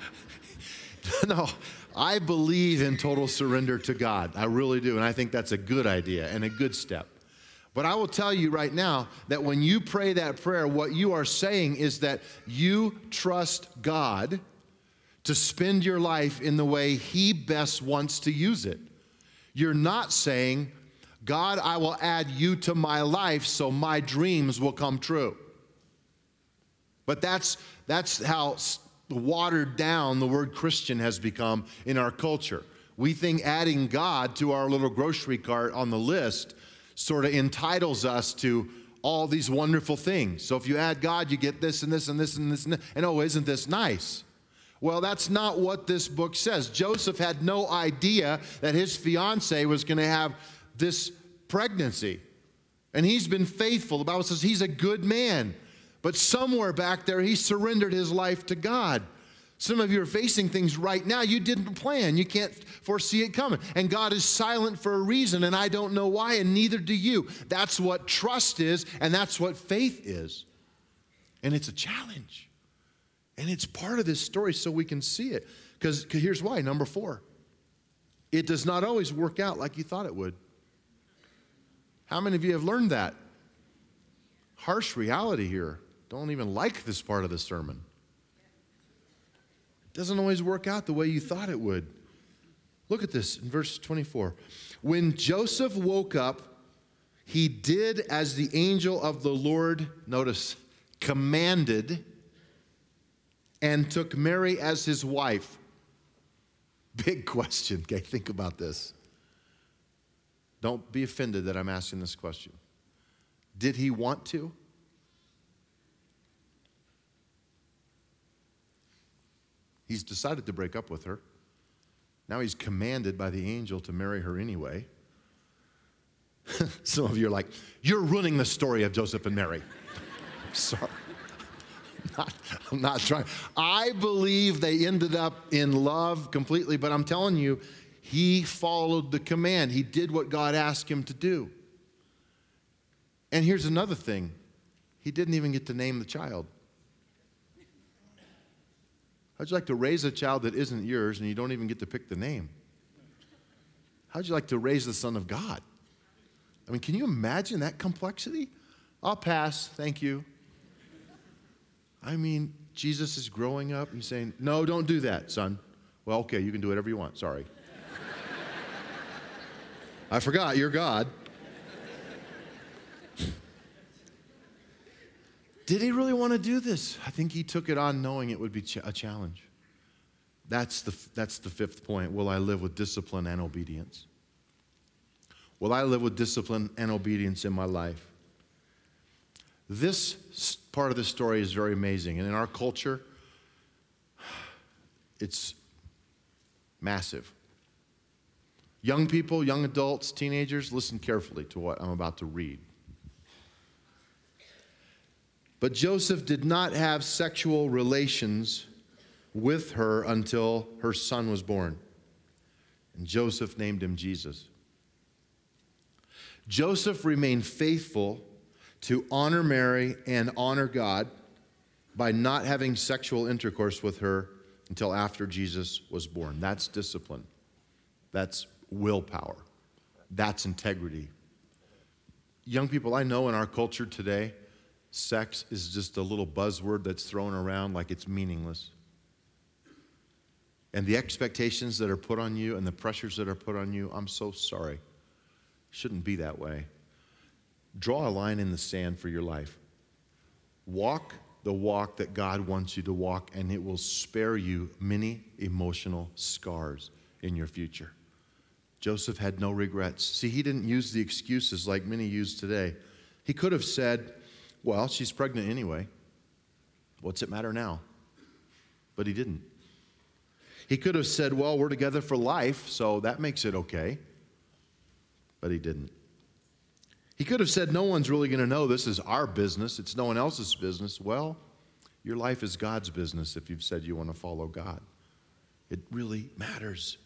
no, 1.28 1.48
I 1.94 2.18
believe 2.18 2.82
in 2.82 2.96
total 2.96 3.28
surrender 3.28 3.78
to 3.78 3.94
God. 3.94 4.32
I 4.34 4.46
really 4.46 4.80
do. 4.80 4.96
And 4.96 5.04
I 5.04 5.12
think 5.12 5.30
that's 5.30 5.52
a 5.52 5.56
good 5.56 5.86
idea 5.86 6.28
and 6.30 6.42
a 6.42 6.48
good 6.48 6.74
step. 6.74 7.06
But 7.74 7.86
I 7.86 7.94
will 7.94 8.08
tell 8.08 8.34
you 8.34 8.50
right 8.50 8.72
now 8.72 9.08
that 9.28 9.42
when 9.42 9.62
you 9.62 9.80
pray 9.80 10.12
that 10.14 10.40
prayer, 10.40 10.66
what 10.66 10.92
you 10.94 11.12
are 11.12 11.24
saying 11.24 11.76
is 11.76 12.00
that 12.00 12.20
you 12.46 12.98
trust 13.10 13.68
God 13.82 14.40
to 15.24 15.34
spend 15.34 15.84
your 15.84 15.98
life 15.98 16.40
in 16.40 16.56
the 16.56 16.64
way 16.64 16.96
He 16.96 17.32
best 17.32 17.82
wants 17.82 18.20
to 18.20 18.32
use 18.32 18.66
it. 18.66 18.78
You're 19.54 19.74
not 19.74 20.12
saying, 20.12 20.70
God, 21.24 21.58
I 21.62 21.76
will 21.76 21.96
add 22.00 22.28
you 22.30 22.56
to 22.56 22.74
my 22.74 23.00
life 23.00 23.46
so 23.46 23.70
my 23.70 24.00
dreams 24.00 24.60
will 24.60 24.72
come 24.72 24.98
true. 24.98 25.36
But 27.06 27.20
that's, 27.20 27.56
that's 27.86 28.22
how 28.22 28.56
watered 29.08 29.76
down 29.76 30.18
the 30.18 30.26
word 30.26 30.54
Christian 30.54 30.98
has 30.98 31.18
become 31.18 31.66
in 31.86 31.98
our 31.98 32.10
culture. 32.10 32.64
We 32.96 33.12
think 33.12 33.42
adding 33.42 33.86
God 33.86 34.36
to 34.36 34.52
our 34.52 34.68
little 34.68 34.90
grocery 34.90 35.38
cart 35.38 35.72
on 35.72 35.90
the 35.90 35.98
list 35.98 36.54
sort 36.94 37.24
of 37.24 37.34
entitles 37.34 38.04
us 38.04 38.32
to 38.34 38.68
all 39.02 39.26
these 39.26 39.50
wonderful 39.50 39.96
things. 39.96 40.42
So 40.42 40.56
if 40.56 40.66
you 40.66 40.78
add 40.78 41.00
God, 41.00 41.30
you 41.30 41.36
get 41.36 41.60
this 41.60 41.82
and 41.82 41.92
this 41.92 42.08
and 42.08 42.18
this 42.18 42.36
and 42.36 42.50
this 42.50 42.64
and, 42.64 42.74
this, 42.74 42.80
and 42.94 43.04
oh, 43.04 43.20
isn't 43.20 43.44
this 43.44 43.68
nice? 43.68 44.24
Well, 44.84 45.00
that's 45.00 45.30
not 45.30 45.58
what 45.58 45.86
this 45.86 46.08
book 46.08 46.36
says. 46.36 46.68
Joseph 46.68 47.16
had 47.16 47.42
no 47.42 47.66
idea 47.68 48.38
that 48.60 48.74
his 48.74 48.94
fiance 48.94 49.64
was 49.64 49.82
going 49.82 49.96
to 49.96 50.06
have 50.06 50.34
this 50.76 51.10
pregnancy. 51.48 52.20
And 52.92 53.06
he's 53.06 53.26
been 53.26 53.46
faithful. 53.46 53.96
The 53.96 54.04
Bible 54.04 54.24
says 54.24 54.42
he's 54.42 54.60
a 54.60 54.68
good 54.68 55.02
man. 55.02 55.54
But 56.02 56.16
somewhere 56.16 56.74
back 56.74 57.06
there, 57.06 57.22
he 57.22 57.34
surrendered 57.34 57.94
his 57.94 58.12
life 58.12 58.44
to 58.44 58.54
God. 58.54 59.02
Some 59.56 59.80
of 59.80 59.90
you 59.90 60.02
are 60.02 60.06
facing 60.06 60.50
things 60.50 60.76
right 60.76 61.06
now 61.06 61.22
you 61.22 61.40
didn't 61.40 61.76
plan. 61.76 62.18
You 62.18 62.26
can't 62.26 62.52
foresee 62.82 63.22
it 63.22 63.30
coming. 63.30 63.60
And 63.76 63.88
God 63.88 64.12
is 64.12 64.22
silent 64.22 64.78
for 64.78 64.92
a 64.92 65.00
reason, 65.00 65.44
and 65.44 65.56
I 65.56 65.68
don't 65.68 65.94
know 65.94 66.08
why, 66.08 66.34
and 66.34 66.52
neither 66.52 66.76
do 66.76 66.92
you. 66.92 67.26
That's 67.48 67.80
what 67.80 68.06
trust 68.06 68.60
is, 68.60 68.84
and 69.00 69.14
that's 69.14 69.40
what 69.40 69.56
faith 69.56 70.02
is. 70.04 70.44
And 71.42 71.54
it's 71.54 71.68
a 71.68 71.72
challenge. 71.72 72.50
And 73.36 73.48
it's 73.48 73.66
part 73.66 73.98
of 73.98 74.06
this 74.06 74.20
story 74.20 74.54
so 74.54 74.70
we 74.70 74.84
can 74.84 75.02
see 75.02 75.30
it. 75.30 75.46
Because 75.78 76.06
here's 76.10 76.42
why 76.42 76.60
number 76.60 76.84
four, 76.84 77.22
it 78.32 78.46
does 78.46 78.64
not 78.64 78.84
always 78.84 79.12
work 79.12 79.40
out 79.40 79.58
like 79.58 79.76
you 79.76 79.84
thought 79.84 80.06
it 80.06 80.14
would. 80.14 80.34
How 82.06 82.20
many 82.20 82.36
of 82.36 82.44
you 82.44 82.52
have 82.52 82.64
learned 82.64 82.90
that? 82.90 83.14
Harsh 84.54 84.96
reality 84.96 85.46
here. 85.48 85.80
Don't 86.08 86.30
even 86.30 86.54
like 86.54 86.84
this 86.84 87.02
part 87.02 87.24
of 87.24 87.30
the 87.30 87.38
sermon. 87.38 87.80
It 89.86 89.96
doesn't 89.96 90.18
always 90.18 90.42
work 90.42 90.66
out 90.66 90.86
the 90.86 90.92
way 90.92 91.06
you 91.06 91.20
thought 91.20 91.48
it 91.48 91.58
would. 91.58 91.86
Look 92.88 93.02
at 93.02 93.10
this 93.10 93.38
in 93.38 93.48
verse 93.50 93.78
24. 93.78 94.34
When 94.82 95.16
Joseph 95.16 95.76
woke 95.76 96.14
up, 96.14 96.42
he 97.26 97.48
did 97.48 98.00
as 98.00 98.36
the 98.36 98.50
angel 98.52 99.02
of 99.02 99.22
the 99.22 99.30
Lord, 99.30 99.88
notice, 100.06 100.56
commanded, 101.00 102.04
and 103.64 103.90
took 103.90 104.14
Mary 104.14 104.60
as 104.60 104.84
his 104.84 105.06
wife. 105.06 105.56
Big 107.02 107.24
question. 107.36 107.80
Okay, 107.80 107.98
think 107.98 108.28
about 108.28 108.58
this. 108.58 108.92
Don't 110.60 110.92
be 110.92 111.02
offended 111.02 111.46
that 111.46 111.56
I'm 111.56 111.70
asking 111.70 112.00
this 112.00 112.14
question. 112.14 112.52
Did 113.56 113.74
he 113.74 113.90
want 113.90 114.26
to? 114.26 114.52
He's 119.86 120.02
decided 120.02 120.44
to 120.44 120.52
break 120.52 120.76
up 120.76 120.90
with 120.90 121.04
her. 121.04 121.20
Now 122.28 122.40
he's 122.40 122.54
commanded 122.54 123.16
by 123.16 123.30
the 123.30 123.50
angel 123.50 123.80
to 123.80 123.92
marry 123.92 124.20
her 124.20 124.38
anyway. 124.38 124.86
Some 126.82 127.06
of 127.06 127.16
you 127.16 127.28
are 127.28 127.30
like, 127.30 127.46
you're 127.80 128.02
ruining 128.02 128.36
the 128.36 128.44
story 128.44 128.82
of 128.82 128.92
Joseph 128.92 129.24
and 129.24 129.34
Mary. 129.34 129.62
I'm 129.62 129.64
Sorry. 130.54 130.90
I'm 132.18 132.24
not, 132.24 132.34
I'm 132.72 132.80
not 132.80 133.00
trying. 133.00 133.24
I 133.56 133.92
believe 133.92 134.60
they 134.60 134.86
ended 134.86 135.14
up 135.14 135.52
in 135.52 135.72
love 135.72 136.30
completely, 136.30 136.76
but 136.76 136.92
I'm 136.92 137.04
telling 137.04 137.36
you, 137.36 137.60
he 138.00 138.42
followed 138.42 139.10
the 139.10 139.18
command. 139.18 139.72
He 139.72 139.82
did 139.82 140.10
what 140.10 140.28
God 140.28 140.54
asked 140.54 140.90
him 140.90 141.02
to 141.04 141.14
do. 141.14 141.50
And 143.32 143.44
here's 143.44 143.64
another 143.64 143.94
thing 143.94 144.32
he 145.00 145.10
didn't 145.10 145.34
even 145.34 145.52
get 145.52 145.66
to 145.66 145.74
name 145.74 145.98
the 145.98 146.04
child. 146.04 146.46
How'd 149.38 149.50
you 149.50 149.54
like 149.56 149.66
to 149.66 149.74
raise 149.74 150.04
a 150.04 150.10
child 150.10 150.42
that 150.42 150.54
isn't 150.54 150.84
yours 150.86 151.18
and 151.18 151.28
you 151.28 151.34
don't 151.34 151.52
even 151.52 151.66
get 151.66 151.78
to 151.80 151.86
pick 151.86 152.08
the 152.08 152.16
name? 152.16 152.48
How'd 154.08 154.28
you 154.28 154.34
like 154.34 154.46
to 154.48 154.58
raise 154.58 154.86
the 154.86 154.94
Son 154.94 155.16
of 155.16 155.26
God? 155.26 155.60
I 156.68 156.70
mean, 156.70 156.80
can 156.80 156.94
you 156.94 157.04
imagine 157.04 157.60
that 157.60 157.78
complexity? 157.78 158.48
I'll 159.02 159.16
pass, 159.16 159.66
thank 159.68 160.00
you. 160.00 160.24
I 162.04 162.16
mean, 162.16 162.52
Jesus 162.74 163.16
is 163.16 163.28
growing 163.28 163.72
up 163.72 163.92
and 163.92 164.04
saying, 164.04 164.34
No, 164.38 164.64
don't 164.64 164.86
do 164.86 165.00
that, 165.00 165.30
son. 165.30 165.58
Well, 166.04 166.18
okay, 166.20 166.40
you 166.40 166.52
can 166.52 166.60
do 166.60 166.68
whatever 166.68 166.88
you 166.88 166.96
want. 166.96 167.16
Sorry. 167.16 167.46
I 170.10 170.20
forgot, 170.20 170.56
you're 170.56 170.70
God. 170.70 171.08
Did 175.66 175.80
he 175.80 175.92
really 175.92 176.12
want 176.12 176.32
to 176.32 176.38
do 176.38 176.60
this? 176.60 176.98
I 177.06 177.10
think 177.10 177.32
he 177.32 177.42
took 177.42 177.70
it 177.70 177.78
on 177.78 178.02
knowing 178.02 178.28
it 178.30 178.38
would 178.38 178.52
be 178.52 178.62
a 178.84 178.92
challenge. 178.92 179.44
That's 180.48 180.82
the, 180.82 180.94
that's 181.14 181.38
the 181.38 181.48
fifth 181.48 181.84
point. 181.84 182.12
Will 182.12 182.28
I 182.28 182.36
live 182.36 182.60
with 182.60 182.74
discipline 182.74 183.26
and 183.26 183.40
obedience? 183.40 184.06
Will 185.60 185.72
I 185.72 185.82
live 185.82 186.02
with 186.02 186.16
discipline 186.16 186.68
and 186.76 186.90
obedience 186.90 187.46
in 187.46 187.54
my 187.54 187.64
life? 187.64 188.06
This 189.68 190.16
part 190.72 190.90
of 190.90 190.96
the 190.96 191.04
story 191.04 191.40
is 191.40 191.52
very 191.52 191.72
amazing. 191.72 192.18
And 192.18 192.28
in 192.28 192.34
our 192.34 192.46
culture, 192.46 193.00
it's 195.20 195.54
massive. 196.80 197.32
Young 198.82 199.06
people, 199.06 199.42
young 199.42 199.64
adults, 199.64 200.12
teenagers, 200.12 200.72
listen 200.72 200.98
carefully 200.98 201.44
to 201.44 201.58
what 201.58 201.80
I'm 201.80 201.90
about 201.90 202.18
to 202.18 202.26
read. 202.26 202.58
But 205.60 205.72
Joseph 205.72 206.26
did 206.26 206.44
not 206.44 206.74
have 206.74 207.02
sexual 207.02 207.70
relations 207.70 208.66
with 209.32 209.72
her 209.72 210.02
until 210.02 210.68
her 210.82 210.92
son 210.92 211.30
was 211.30 211.42
born. 211.42 211.78
And 212.98 213.06
Joseph 213.06 213.56
named 213.56 213.82
him 213.82 213.96
Jesus. 213.96 214.48
Joseph 216.46 217.06
remained 217.06 217.46
faithful 217.46 218.20
to 218.84 219.02
honor 219.10 219.42
Mary 219.42 219.96
and 220.06 220.30
honor 220.36 220.66
God 220.66 221.08
by 221.96 222.12
not 222.12 222.44
having 222.44 222.76
sexual 222.76 223.26
intercourse 223.26 223.82
with 223.82 223.98
her 223.98 224.28
until 224.68 224.92
after 224.92 225.26
Jesus 225.26 225.80
was 225.90 226.06
born. 226.06 226.38
That's 226.38 226.68
discipline. 226.68 227.24
That's 228.12 228.46
willpower. 228.70 229.36
That's 230.10 230.44
integrity. 230.44 231.08
Young 232.44 232.68
people, 232.68 232.94
I 232.94 233.04
know 233.04 233.30
in 233.30 233.34
our 233.34 233.46
culture 233.46 233.86
today, 233.86 234.34
sex 234.90 235.46
is 235.50 235.70
just 235.70 235.96
a 235.96 236.02
little 236.02 236.26
buzzword 236.26 236.84
that's 236.84 237.04
thrown 237.04 237.32
around 237.32 237.72
like 237.72 237.90
it's 237.90 238.06
meaningless. 238.06 238.70
And 240.74 240.84
the 240.84 240.98
expectations 240.98 241.78
that 241.78 241.88
are 241.88 241.96
put 241.96 242.18
on 242.18 242.36
you 242.36 242.58
and 242.58 242.66
the 242.66 242.72
pressures 242.72 243.16
that 243.16 243.28
are 243.28 243.34
put 243.34 243.56
on 243.56 243.72
you, 243.72 243.90
I'm 243.94 244.08
so 244.08 244.30
sorry. 244.30 244.78
Shouldn't 245.70 246.04
be 246.04 246.16
that 246.16 246.38
way. 246.38 246.66
Draw 247.78 248.08
a 248.08 248.10
line 248.10 248.38
in 248.38 248.50
the 248.50 248.58
sand 248.58 248.98
for 248.98 249.08
your 249.08 249.22
life. 249.22 249.58
Walk 250.66 251.14
the 251.42 251.52
walk 251.52 251.96
that 251.98 252.14
God 252.14 252.40
wants 252.40 252.76
you 252.76 252.82
to 252.84 252.92
walk, 252.92 253.30
and 253.34 253.52
it 253.52 253.62
will 253.62 253.76
spare 253.76 254.36
you 254.36 254.70
many 254.80 255.24
emotional 255.38 256.10
scars 256.14 256.90
in 257.20 257.36
your 257.36 257.46
future. 257.46 257.92
Joseph 258.80 259.18
had 259.18 259.40
no 259.40 259.50
regrets. 259.50 260.04
See, 260.04 260.28
he 260.28 260.42
didn't 260.42 260.66
use 260.66 260.92
the 260.92 261.00
excuses 261.00 261.68
like 261.68 261.84
many 261.84 262.06
use 262.06 262.34
today. 262.34 262.74
He 263.24 263.32
could 263.32 263.52
have 263.52 263.64
said, 263.64 264.14
well, 264.62 264.88
she's 264.88 265.12
pregnant 265.12 265.48
anyway. 265.48 265.86
What's 267.02 267.22
it 267.22 267.28
matter 267.28 267.52
now? 267.52 267.80
But 268.96 269.06
he 269.06 269.12
didn't. 269.12 269.42
He 270.66 270.78
could 270.78 270.94
have 270.94 271.06
said, 271.06 271.32
Well, 271.32 271.58
we're 271.58 271.68
together 271.68 272.00
for 272.00 272.16
life, 272.16 272.68
so 272.68 273.00
that 273.00 273.20
makes 273.20 273.44
it 273.44 273.54
okay. 273.54 273.98
But 275.40 275.50
he 275.50 275.58
didn't. 275.58 275.90
He 277.16 277.24
could 277.24 277.40
have 277.40 277.50
said, 277.50 277.72
No 277.72 277.84
one's 277.84 278.10
really 278.10 278.28
going 278.28 278.40
to 278.40 278.46
know 278.46 278.66
this 278.66 278.86
is 278.86 279.00
our 279.00 279.26
business, 279.26 279.78
it's 279.78 279.96
no 279.96 280.06
one 280.06 280.18
else's 280.18 280.54
business. 280.54 281.00
Well, 281.00 281.36
your 282.02 282.16
life 282.16 282.42
is 282.42 282.56
God's 282.56 282.90
business 282.90 283.36
if 283.36 283.48
you've 283.48 283.62
said 283.62 283.82
you 283.82 283.96
want 283.96 284.12
to 284.12 284.18
follow 284.18 284.46
God. 284.46 284.80
It 285.70 285.80
really 285.90 286.30
matters. 286.36 286.98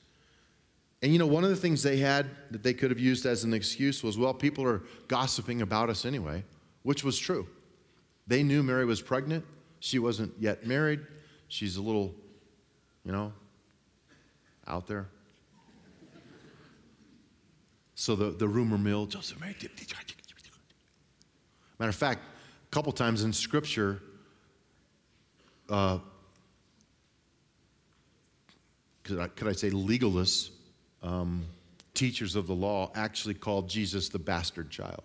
And 1.03 1.13
you 1.13 1.19
know, 1.19 1.27
one 1.27 1.45
of 1.45 1.51
the 1.51 1.57
things 1.57 1.83
they 1.83 1.99
had 1.99 2.27
that 2.51 2.65
they 2.65 2.75
could 2.75 2.91
have 2.91 2.99
used 2.99 3.25
as 3.25 3.45
an 3.45 3.55
excuse 3.55 4.03
was, 4.03 4.19
well, 4.19 4.35
people 4.35 4.65
are 4.65 4.83
gossiping 5.07 5.63
about 5.63 5.91
us 5.91 6.05
anyway 6.05 6.43
which 6.89 7.05
was 7.05 7.19
true. 7.19 7.47
They 8.27 8.43
knew 8.43 8.63
Mary 8.63 8.87
was 8.87 9.03
pregnant. 9.03 9.45
She 9.81 9.99
wasn't 9.99 10.33
yet 10.39 10.67
married. 10.67 11.01
She's 11.49 11.77
a 11.77 11.83
little, 11.83 12.15
you 13.05 13.13
know, 13.13 13.33
out 14.67 14.87
there. 14.87 15.09
So 17.99 18.15
the, 18.15 18.31
the 18.31 18.47
rumor 18.47 18.79
mill, 18.79 19.07
Joseph 19.07 19.41
Mary. 19.41 19.57
Matter 21.81 21.89
of 21.91 21.97
fact, 21.97 22.21
a 22.65 22.71
couple 22.71 22.93
times 22.93 23.25
in 23.25 23.33
Scripture, 23.33 24.01
uh, 25.69 25.99
could, 29.03 29.19
I, 29.19 29.27
could 29.27 29.49
I 29.49 29.53
say 29.53 29.71
legalists, 29.71 30.51
um, 31.03 31.45
teachers 31.93 32.37
of 32.37 32.47
the 32.47 32.55
law, 32.55 32.93
actually 32.95 33.35
called 33.35 33.69
Jesus 33.69 34.09
the 34.09 34.21
bastard 34.21 34.71
child 34.71 35.03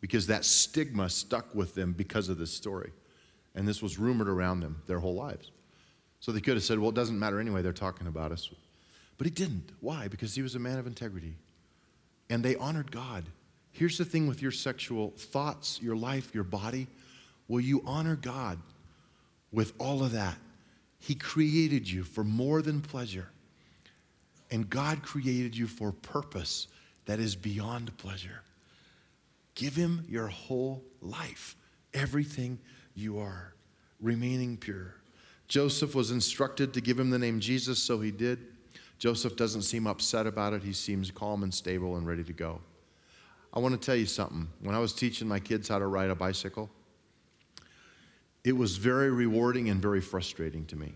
because 0.00 0.26
that 0.26 0.44
stigma 0.44 1.08
stuck 1.08 1.54
with 1.54 1.76
them 1.76 1.92
because 1.92 2.28
of 2.28 2.36
this 2.36 2.50
story. 2.52 2.90
And 3.54 3.66
this 3.66 3.80
was 3.80 3.96
rumored 3.96 4.28
around 4.28 4.58
them 4.58 4.82
their 4.88 4.98
whole 4.98 5.14
lives. 5.14 5.52
So 6.18 6.32
they 6.32 6.40
could 6.40 6.54
have 6.54 6.64
said, 6.64 6.80
well, 6.80 6.90
it 6.90 6.96
doesn't 6.96 7.16
matter 7.16 7.38
anyway, 7.38 7.62
they're 7.62 7.72
talking 7.72 8.08
about 8.08 8.32
us. 8.32 8.50
But 9.16 9.26
he 9.26 9.30
didn't. 9.30 9.70
Why? 9.80 10.08
Because 10.08 10.34
he 10.34 10.42
was 10.42 10.54
a 10.54 10.58
man 10.58 10.78
of 10.78 10.86
integrity. 10.86 11.36
And 12.30 12.42
they 12.42 12.56
honored 12.56 12.90
God. 12.90 13.24
Here's 13.72 13.98
the 13.98 14.04
thing 14.04 14.26
with 14.26 14.40
your 14.40 14.52
sexual 14.52 15.10
thoughts, 15.16 15.80
your 15.82 15.96
life, 15.96 16.34
your 16.34 16.44
body. 16.44 16.86
Will 17.48 17.60
you 17.60 17.82
honor 17.84 18.16
God 18.16 18.58
with 19.52 19.72
all 19.78 20.02
of 20.02 20.12
that? 20.12 20.36
He 20.98 21.14
created 21.14 21.90
you 21.90 22.02
for 22.02 22.24
more 22.24 22.62
than 22.62 22.80
pleasure. 22.80 23.28
And 24.50 24.70
God 24.70 25.02
created 25.02 25.56
you 25.56 25.66
for 25.66 25.92
purpose 25.92 26.68
that 27.06 27.18
is 27.18 27.36
beyond 27.36 27.96
pleasure. 27.98 28.42
Give 29.54 29.74
him 29.74 30.04
your 30.08 30.28
whole 30.28 30.82
life, 31.00 31.56
everything 31.92 32.58
you 32.94 33.18
are, 33.18 33.54
remaining 34.00 34.56
pure. 34.56 34.94
Joseph 35.48 35.94
was 35.94 36.10
instructed 36.10 36.72
to 36.74 36.80
give 36.80 36.98
him 36.98 37.10
the 37.10 37.18
name 37.18 37.40
Jesus, 37.40 37.78
so 37.78 38.00
he 38.00 38.10
did. 38.10 38.38
Joseph 38.98 39.36
doesn't 39.36 39.62
seem 39.62 39.86
upset 39.86 40.26
about 40.26 40.52
it. 40.52 40.62
He 40.62 40.72
seems 40.72 41.10
calm 41.10 41.42
and 41.42 41.52
stable 41.52 41.96
and 41.96 42.06
ready 42.06 42.24
to 42.24 42.32
go. 42.32 42.60
I 43.52 43.58
want 43.58 43.80
to 43.80 43.84
tell 43.84 43.96
you 43.96 44.06
something. 44.06 44.48
When 44.60 44.74
I 44.74 44.78
was 44.78 44.92
teaching 44.92 45.28
my 45.28 45.38
kids 45.38 45.68
how 45.68 45.78
to 45.78 45.86
ride 45.86 46.10
a 46.10 46.14
bicycle, 46.14 46.70
it 48.44 48.52
was 48.52 48.76
very 48.76 49.10
rewarding 49.10 49.68
and 49.70 49.80
very 49.80 50.00
frustrating 50.00 50.66
to 50.66 50.76
me 50.76 50.94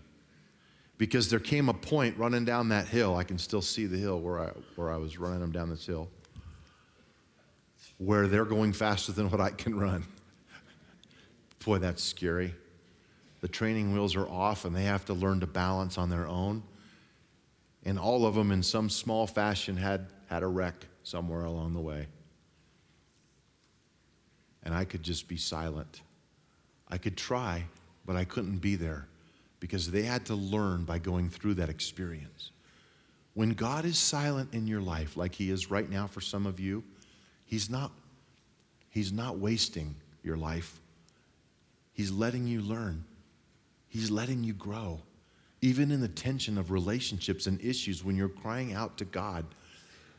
because 0.97 1.29
there 1.29 1.39
came 1.39 1.69
a 1.69 1.73
point 1.73 2.17
running 2.17 2.45
down 2.45 2.69
that 2.69 2.87
hill. 2.87 3.15
I 3.15 3.23
can 3.23 3.37
still 3.37 3.61
see 3.61 3.85
the 3.85 3.97
hill 3.97 4.19
where 4.19 4.39
I, 4.39 4.51
where 4.75 4.91
I 4.91 4.97
was 4.97 5.17
running 5.17 5.39
them 5.39 5.51
down 5.51 5.69
this 5.69 5.85
hill 5.85 6.09
where 7.99 8.27
they're 8.27 8.45
going 8.45 8.73
faster 8.73 9.11
than 9.11 9.29
what 9.29 9.39
I 9.39 9.49
can 9.51 9.77
run. 9.77 10.05
Boy, 11.63 11.77
that's 11.77 12.03
scary. 12.03 12.55
The 13.41 13.47
training 13.47 13.93
wheels 13.93 14.15
are 14.15 14.27
off 14.27 14.65
and 14.65 14.75
they 14.75 14.83
have 14.83 15.05
to 15.05 15.13
learn 15.13 15.41
to 15.41 15.47
balance 15.47 15.97
on 15.97 16.09
their 16.09 16.25
own. 16.27 16.63
And 17.85 17.97
all 17.97 18.25
of 18.25 18.35
them, 18.35 18.51
in 18.51 18.61
some 18.61 18.89
small 18.89 19.25
fashion, 19.25 19.77
had, 19.77 20.07
had 20.27 20.43
a 20.43 20.47
wreck 20.47 20.85
somewhere 21.03 21.45
along 21.45 21.73
the 21.73 21.79
way. 21.79 22.07
And 24.63 24.73
I 24.73 24.83
could 24.83 25.01
just 25.01 25.27
be 25.27 25.37
silent. 25.37 26.01
I 26.89 26.97
could 26.97 27.15
try, 27.15 27.63
but 28.05 28.15
I 28.15 28.25
couldn't 28.25 28.57
be 28.57 28.75
there 28.75 29.07
because 29.59 29.89
they 29.89 30.03
had 30.03 30.25
to 30.25 30.35
learn 30.35 30.83
by 30.83 30.99
going 30.99 31.29
through 31.29 31.55
that 31.55 31.69
experience. 31.69 32.51
When 33.33 33.51
God 33.51 33.85
is 33.85 33.97
silent 33.97 34.53
in 34.53 34.67
your 34.67 34.81
life, 34.81 35.15
like 35.15 35.35
He 35.35 35.51
is 35.51 35.71
right 35.71 35.89
now 35.89 36.07
for 36.07 36.21
some 36.21 36.45
of 36.45 36.59
you, 36.59 36.83
He's 37.45 37.69
not, 37.69 37.91
he's 38.89 39.11
not 39.11 39.39
wasting 39.39 39.95
your 40.23 40.37
life. 40.37 40.79
He's 41.93 42.11
letting 42.11 42.45
you 42.47 42.61
learn, 42.61 43.03
He's 43.87 44.11
letting 44.11 44.43
you 44.43 44.53
grow. 44.53 45.01
Even 45.61 45.91
in 45.91 45.99
the 45.99 46.07
tension 46.07 46.57
of 46.57 46.71
relationships 46.71 47.47
and 47.47 47.59
issues, 47.61 48.03
when 48.03 48.15
you're 48.15 48.29
crying 48.29 48.73
out 48.73 48.97
to 48.97 49.05
God, 49.05 49.45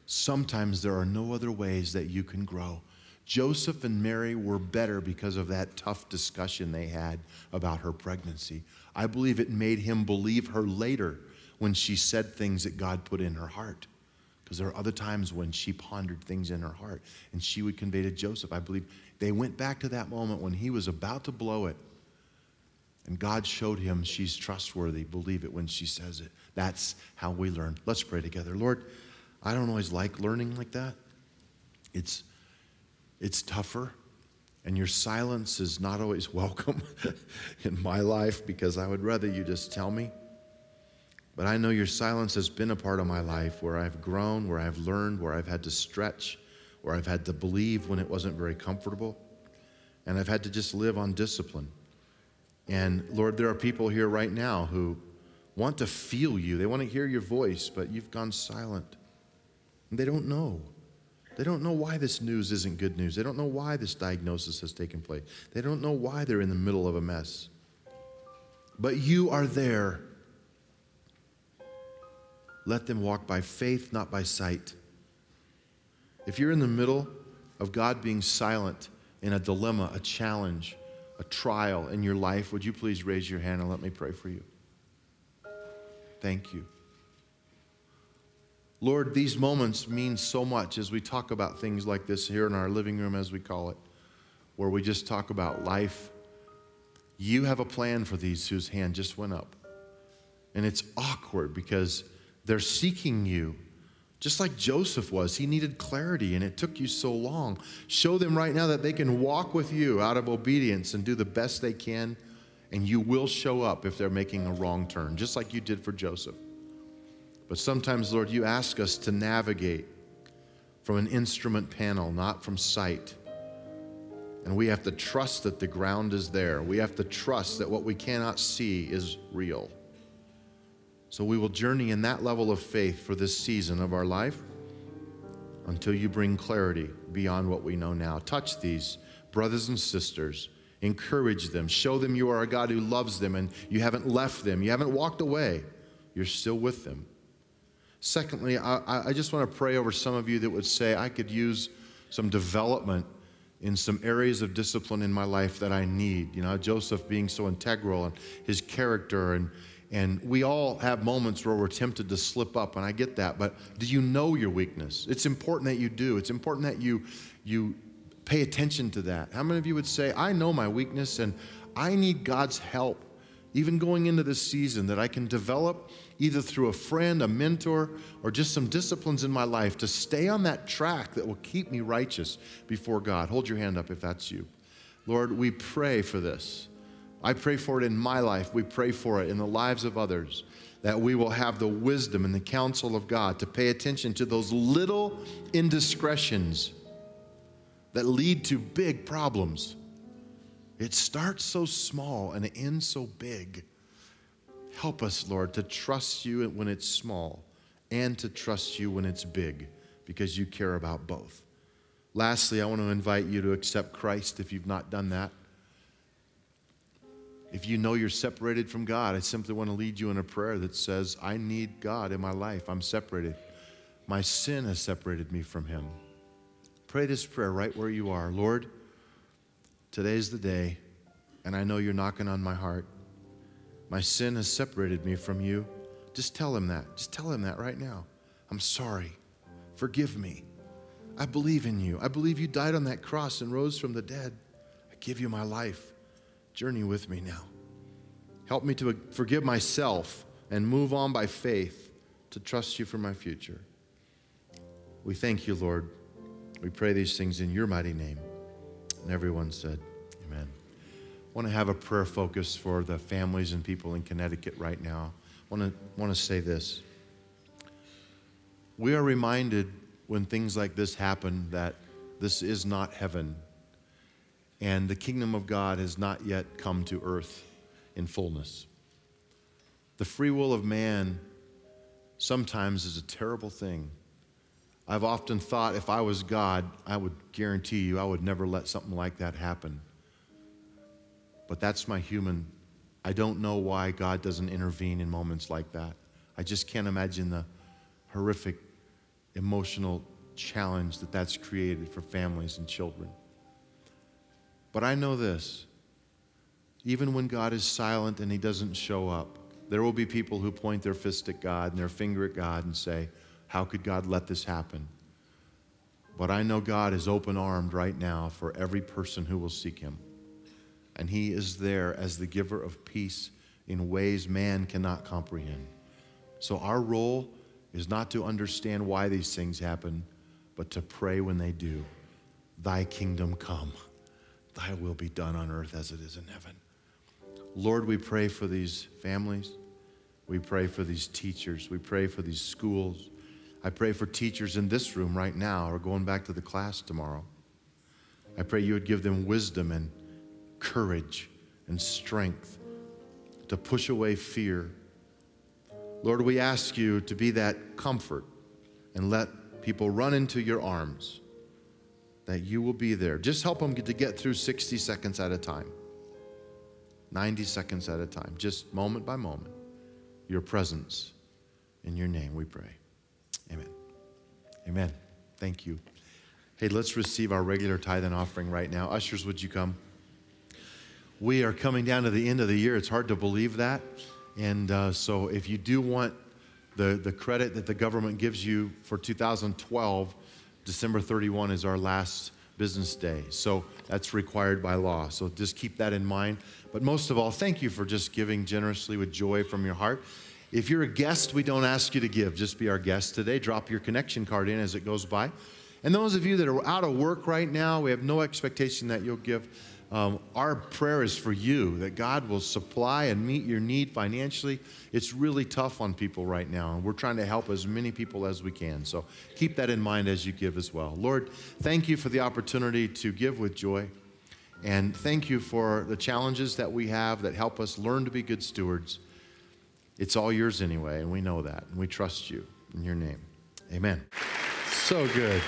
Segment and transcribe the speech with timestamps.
[0.06, 2.80] sometimes there are no other ways that you can grow.
[3.24, 7.20] Joseph and Mary were better because of that tough discussion they had
[7.52, 8.62] about her pregnancy.
[8.94, 11.20] I believe it made him believe her later
[11.58, 13.86] when she said things that God put in her heart.
[14.42, 17.78] Because there are other times when she pondered things in her heart and she would
[17.78, 18.52] convey to Joseph.
[18.52, 18.84] I believe
[19.20, 21.76] they went back to that moment when he was about to blow it.
[23.10, 25.02] And God showed him she's trustworthy.
[25.02, 26.30] Believe it when she says it.
[26.54, 27.76] That's how we learn.
[27.84, 28.54] Let's pray together.
[28.54, 28.84] Lord,
[29.42, 30.94] I don't always like learning like that.
[31.92, 32.22] It's
[33.20, 33.92] it's tougher,
[34.64, 36.80] and your silence is not always welcome
[37.64, 40.12] in my life because I would rather you just tell me.
[41.34, 44.46] But I know your silence has been a part of my life where I've grown,
[44.46, 46.38] where I've learned, where I've had to stretch,
[46.82, 49.18] where I've had to believe when it wasn't very comfortable,
[50.06, 51.66] and I've had to just live on discipline.
[52.70, 54.96] And Lord, there are people here right now who
[55.56, 58.96] want to feel you, they want to hear your voice, but you've gone silent.
[59.90, 60.60] And they don't know.
[61.36, 63.16] They don't know why this news isn't good news.
[63.16, 65.22] They don't know why this diagnosis has taken place.
[65.52, 67.48] They don't know why they're in the middle of a mess.
[68.78, 70.00] But you are there.
[72.66, 74.74] Let them walk by faith, not by sight.
[76.26, 77.08] If you're in the middle
[77.58, 78.90] of God being silent
[79.22, 80.76] in a dilemma, a challenge,
[81.20, 84.10] a trial in your life, would you please raise your hand and let me pray
[84.10, 84.42] for you?
[86.20, 86.66] Thank you.
[88.80, 92.54] Lord, these moments mean so much as we talk about things like this here in
[92.54, 93.76] our living room, as we call it,
[94.56, 96.08] where we just talk about life.
[97.18, 99.54] You have a plan for these whose hand just went up.
[100.54, 102.04] And it's awkward because
[102.46, 103.54] they're seeking you,
[104.20, 105.36] just like Joseph was.
[105.36, 107.58] He needed clarity, and it took you so long.
[107.88, 111.14] Show them right now that they can walk with you out of obedience and do
[111.14, 112.16] the best they can,
[112.70, 115.82] and you will show up if they're making a wrong turn, just like you did
[115.82, 116.36] for Joseph.
[117.48, 119.86] But sometimes, Lord, you ask us to navigate
[120.84, 123.14] from an instrument panel, not from sight.
[124.44, 126.62] And we have to trust that the ground is there.
[126.62, 129.70] We have to trust that what we cannot see is real.
[131.10, 134.38] So we will journey in that level of faith for this season of our life
[135.66, 138.20] until you bring clarity beyond what we know now.
[138.20, 138.98] Touch these
[139.32, 140.48] brothers and sisters,
[140.82, 144.44] encourage them, show them you are a God who loves them and you haven't left
[144.44, 145.64] them, you haven't walked away,
[146.14, 147.04] you're still with them.
[147.98, 151.08] Secondly, I, I just want to pray over some of you that would say, I
[151.08, 151.68] could use
[152.08, 153.04] some development
[153.60, 156.34] in some areas of discipline in my life that I need.
[156.34, 159.50] You know, Joseph being so integral and his character and
[159.90, 163.38] and we all have moments where we're tempted to slip up and I get that,
[163.38, 165.06] but do you know your weakness?
[165.08, 166.16] It's important that you do.
[166.16, 167.02] It's important that you
[167.44, 167.74] you
[168.24, 169.32] pay attention to that.
[169.32, 171.34] How many of you would say, I know my weakness and
[171.74, 173.04] I need God's help
[173.54, 177.90] even going into this season that I can develop either through a friend, a mentor,
[178.22, 181.72] or just some disciplines in my life to stay on that track that will keep
[181.72, 183.28] me righteous before God.
[183.28, 184.46] Hold your hand up if that's you.
[185.06, 186.68] Lord, we pray for this.
[187.22, 188.54] I pray for it in my life.
[188.54, 190.44] We pray for it in the lives of others
[190.82, 194.24] that we will have the wisdom and the counsel of God to pay attention to
[194.24, 195.18] those little
[195.52, 196.72] indiscretions
[197.92, 199.76] that lead to big problems.
[200.78, 203.64] It starts so small and it ends so big.
[204.74, 207.44] Help us, Lord, to trust you when it's small
[207.90, 209.68] and to trust you when it's big
[210.06, 211.42] because you care about both.
[212.14, 215.30] Lastly, I want to invite you to accept Christ if you've not done that.
[217.52, 220.22] If you know you're separated from God, I simply want to lead you in a
[220.22, 222.68] prayer that says, I need God in my life.
[222.68, 223.34] I'm separated.
[224.06, 225.88] My sin has separated me from Him.
[226.86, 228.30] Pray this prayer right where you are.
[228.30, 228.66] Lord,
[229.90, 230.78] today's the day,
[231.44, 232.86] and I know you're knocking on my heart.
[233.88, 235.66] My sin has separated me from you.
[236.14, 236.84] Just tell him that.
[236.96, 238.04] Just tell him that right now.
[238.50, 239.12] I'm sorry.
[239.76, 240.44] Forgive me.
[241.18, 241.98] I believe in you.
[242.00, 244.32] I believe you died on that cross and rose from the dead.
[244.90, 245.89] I give you my life.
[246.54, 247.42] Journey with me now.
[248.46, 251.90] Help me to forgive myself and move on by faith
[252.30, 253.60] to trust you for my future.
[255.04, 255.88] We thank you, Lord.
[256.60, 258.18] We pray these things in your mighty name.
[259.02, 259.78] And everyone said,
[260.26, 260.48] Amen.
[260.48, 264.80] I want to have a prayer focus for the families and people in Connecticut right
[264.82, 265.12] now.
[265.50, 266.82] I want to, want to say this.
[268.78, 269.72] We are reminded
[270.06, 271.76] when things like this happen that
[272.18, 273.36] this is not heaven
[274.60, 277.44] and the kingdom of God has not yet come to earth
[277.96, 278.66] in fullness.
[279.96, 281.18] The free will of man
[282.18, 283.90] sometimes is a terrible thing.
[284.86, 288.66] I've often thought if I was God, I would guarantee you I would never let
[288.68, 289.80] something like that happen.
[291.48, 292.46] But that's my human.
[293.04, 295.94] I don't know why God doesn't intervene in moments like that.
[296.36, 297.44] I just can't imagine the
[298.12, 298.58] horrific
[299.34, 300.02] emotional
[300.34, 303.08] challenge that that's created for families and children.
[304.72, 305.66] But I know this
[306.84, 310.50] even when God is silent and he doesn't show up, there will be people who
[310.50, 313.08] point their fist at God and their finger at God and say,
[313.48, 314.88] How could God let this happen?
[316.18, 319.78] But I know God is open armed right now for every person who will seek
[319.78, 319.98] him.
[320.96, 323.30] And he is there as the giver of peace
[323.68, 325.66] in ways man cannot comprehend.
[326.40, 327.30] So our role
[327.72, 330.04] is not to understand why these things happen,
[330.56, 331.84] but to pray when they do.
[332.62, 333.72] Thy kingdom come,
[334.54, 336.52] thy will be done on earth as it is in heaven.
[337.56, 339.52] Lord, we pray for these families.
[340.26, 341.70] We pray for these teachers.
[341.70, 343.10] We pray for these schools.
[343.64, 346.80] I pray for teachers in this room right now or going back to the class
[346.80, 347.24] tomorrow.
[348.38, 349.90] I pray you would give them wisdom and
[350.60, 351.28] courage
[351.66, 352.58] and strength
[353.48, 354.70] to push away fear.
[356.02, 358.24] Lord, we ask you to be that comfort
[358.94, 359.28] and let
[359.62, 361.20] people run into your arms,
[362.30, 363.18] that you will be there.
[363.18, 365.70] Just help them get to get through 60 seconds at a time.
[367.10, 369.52] 90 seconds at a time, just moment by moment.
[370.28, 371.12] Your presence.
[371.82, 372.70] In your name we pray.
[373.50, 373.68] Amen.
[374.68, 374.92] Amen.
[375.38, 375.80] Thank you.
[376.56, 378.88] Hey, let's receive our regular tithe and offering right now.
[378.90, 379.74] Ushers, would you come?
[381.20, 382.76] We are coming down to the end of the year.
[382.76, 383.82] It's hard to believe that.
[384.38, 386.14] And uh, so, if you do want
[386.76, 390.14] the, the credit that the government gives you for 2012,
[390.64, 393.24] December 31 is our last business day.
[393.30, 395.08] So that's required by law.
[395.08, 396.36] So just keep that in mind.
[396.72, 400.04] But most of all, thank you for just giving generously with joy from your heart.
[400.52, 402.34] If you're a guest, we don't ask you to give.
[402.34, 403.38] Just be our guest today.
[403.38, 405.30] Drop your connection card in as it goes by.
[405.84, 408.88] And those of you that are out of work right now, we have no expectation
[408.88, 409.48] that you'll give.
[409.92, 414.60] Um, our prayer is for you that God will supply and meet your need financially.
[414.92, 418.24] It's really tough on people right now, and we're trying to help as many people
[418.24, 418.84] as we can.
[418.84, 420.94] So keep that in mind as you give as well.
[420.96, 421.30] Lord,
[421.62, 423.88] thank you for the opportunity to give with joy.
[424.62, 428.22] And thank you for the challenges that we have that help us learn to be
[428.22, 429.00] good stewards.
[429.98, 433.18] It's all yours anyway, and we know that, and we trust you in your name.
[433.72, 434.02] Amen.
[434.66, 435.42] So good.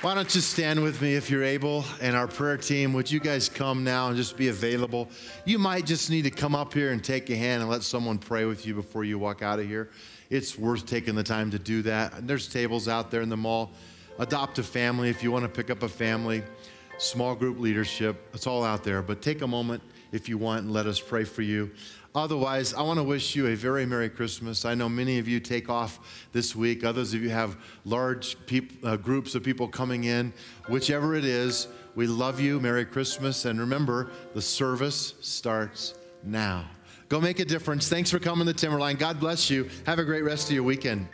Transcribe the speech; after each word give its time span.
Why 0.00 0.14
don't 0.14 0.32
you 0.32 0.40
stand 0.40 0.80
with 0.80 1.02
me 1.02 1.16
if 1.16 1.28
you're 1.28 1.42
able? 1.42 1.84
And 2.00 2.14
our 2.14 2.28
prayer 2.28 2.56
team, 2.56 2.92
would 2.92 3.10
you 3.10 3.18
guys 3.18 3.48
come 3.48 3.82
now 3.82 4.06
and 4.06 4.16
just 4.16 4.36
be 4.36 4.46
available? 4.46 5.08
You 5.44 5.58
might 5.58 5.86
just 5.86 6.08
need 6.08 6.22
to 6.22 6.30
come 6.30 6.54
up 6.54 6.72
here 6.72 6.92
and 6.92 7.02
take 7.02 7.28
a 7.30 7.34
hand 7.34 7.62
and 7.62 7.70
let 7.70 7.82
someone 7.82 8.16
pray 8.16 8.44
with 8.44 8.64
you 8.64 8.74
before 8.74 9.02
you 9.02 9.18
walk 9.18 9.42
out 9.42 9.58
of 9.58 9.66
here. 9.66 9.90
It's 10.30 10.56
worth 10.56 10.86
taking 10.86 11.16
the 11.16 11.24
time 11.24 11.50
to 11.50 11.58
do 11.58 11.82
that. 11.82 12.14
And 12.14 12.30
there's 12.30 12.46
tables 12.46 12.86
out 12.86 13.10
there 13.10 13.22
in 13.22 13.28
the 13.28 13.36
mall. 13.36 13.72
Adopt 14.20 14.60
a 14.60 14.62
family 14.62 15.10
if 15.10 15.20
you 15.24 15.32
want 15.32 15.42
to 15.42 15.48
pick 15.48 15.68
up 15.68 15.82
a 15.82 15.88
family, 15.88 16.44
small 16.98 17.34
group 17.34 17.58
leadership. 17.58 18.24
It's 18.32 18.46
all 18.46 18.62
out 18.62 18.84
there. 18.84 19.02
But 19.02 19.20
take 19.20 19.42
a 19.42 19.48
moment 19.48 19.82
if 20.12 20.28
you 20.28 20.38
want 20.38 20.62
and 20.62 20.72
let 20.72 20.86
us 20.86 21.00
pray 21.00 21.24
for 21.24 21.42
you. 21.42 21.72
Otherwise, 22.18 22.74
I 22.74 22.82
want 22.82 22.98
to 22.98 23.04
wish 23.04 23.36
you 23.36 23.46
a 23.46 23.54
very 23.54 23.86
Merry 23.86 24.08
Christmas. 24.08 24.64
I 24.64 24.74
know 24.74 24.88
many 24.88 25.20
of 25.20 25.28
you 25.28 25.38
take 25.38 25.70
off 25.70 26.26
this 26.32 26.56
week. 26.56 26.82
Others 26.82 27.14
of 27.14 27.22
you 27.22 27.30
have 27.30 27.56
large 27.84 28.36
peop- 28.46 28.84
uh, 28.84 28.96
groups 28.96 29.36
of 29.36 29.44
people 29.44 29.68
coming 29.68 30.04
in. 30.04 30.32
Whichever 30.68 31.14
it 31.14 31.24
is, 31.24 31.68
we 31.94 32.08
love 32.08 32.40
you. 32.40 32.58
Merry 32.58 32.84
Christmas. 32.84 33.44
And 33.44 33.60
remember, 33.60 34.10
the 34.34 34.42
service 34.42 35.14
starts 35.20 35.94
now. 36.24 36.68
Go 37.08 37.20
make 37.20 37.38
a 37.38 37.44
difference. 37.44 37.88
Thanks 37.88 38.10
for 38.10 38.18
coming 38.18 38.48
to 38.48 38.52
Timberline. 38.52 38.96
God 38.96 39.20
bless 39.20 39.48
you. 39.48 39.68
Have 39.86 40.00
a 40.00 40.04
great 40.04 40.22
rest 40.22 40.48
of 40.48 40.54
your 40.54 40.64
weekend. 40.64 41.08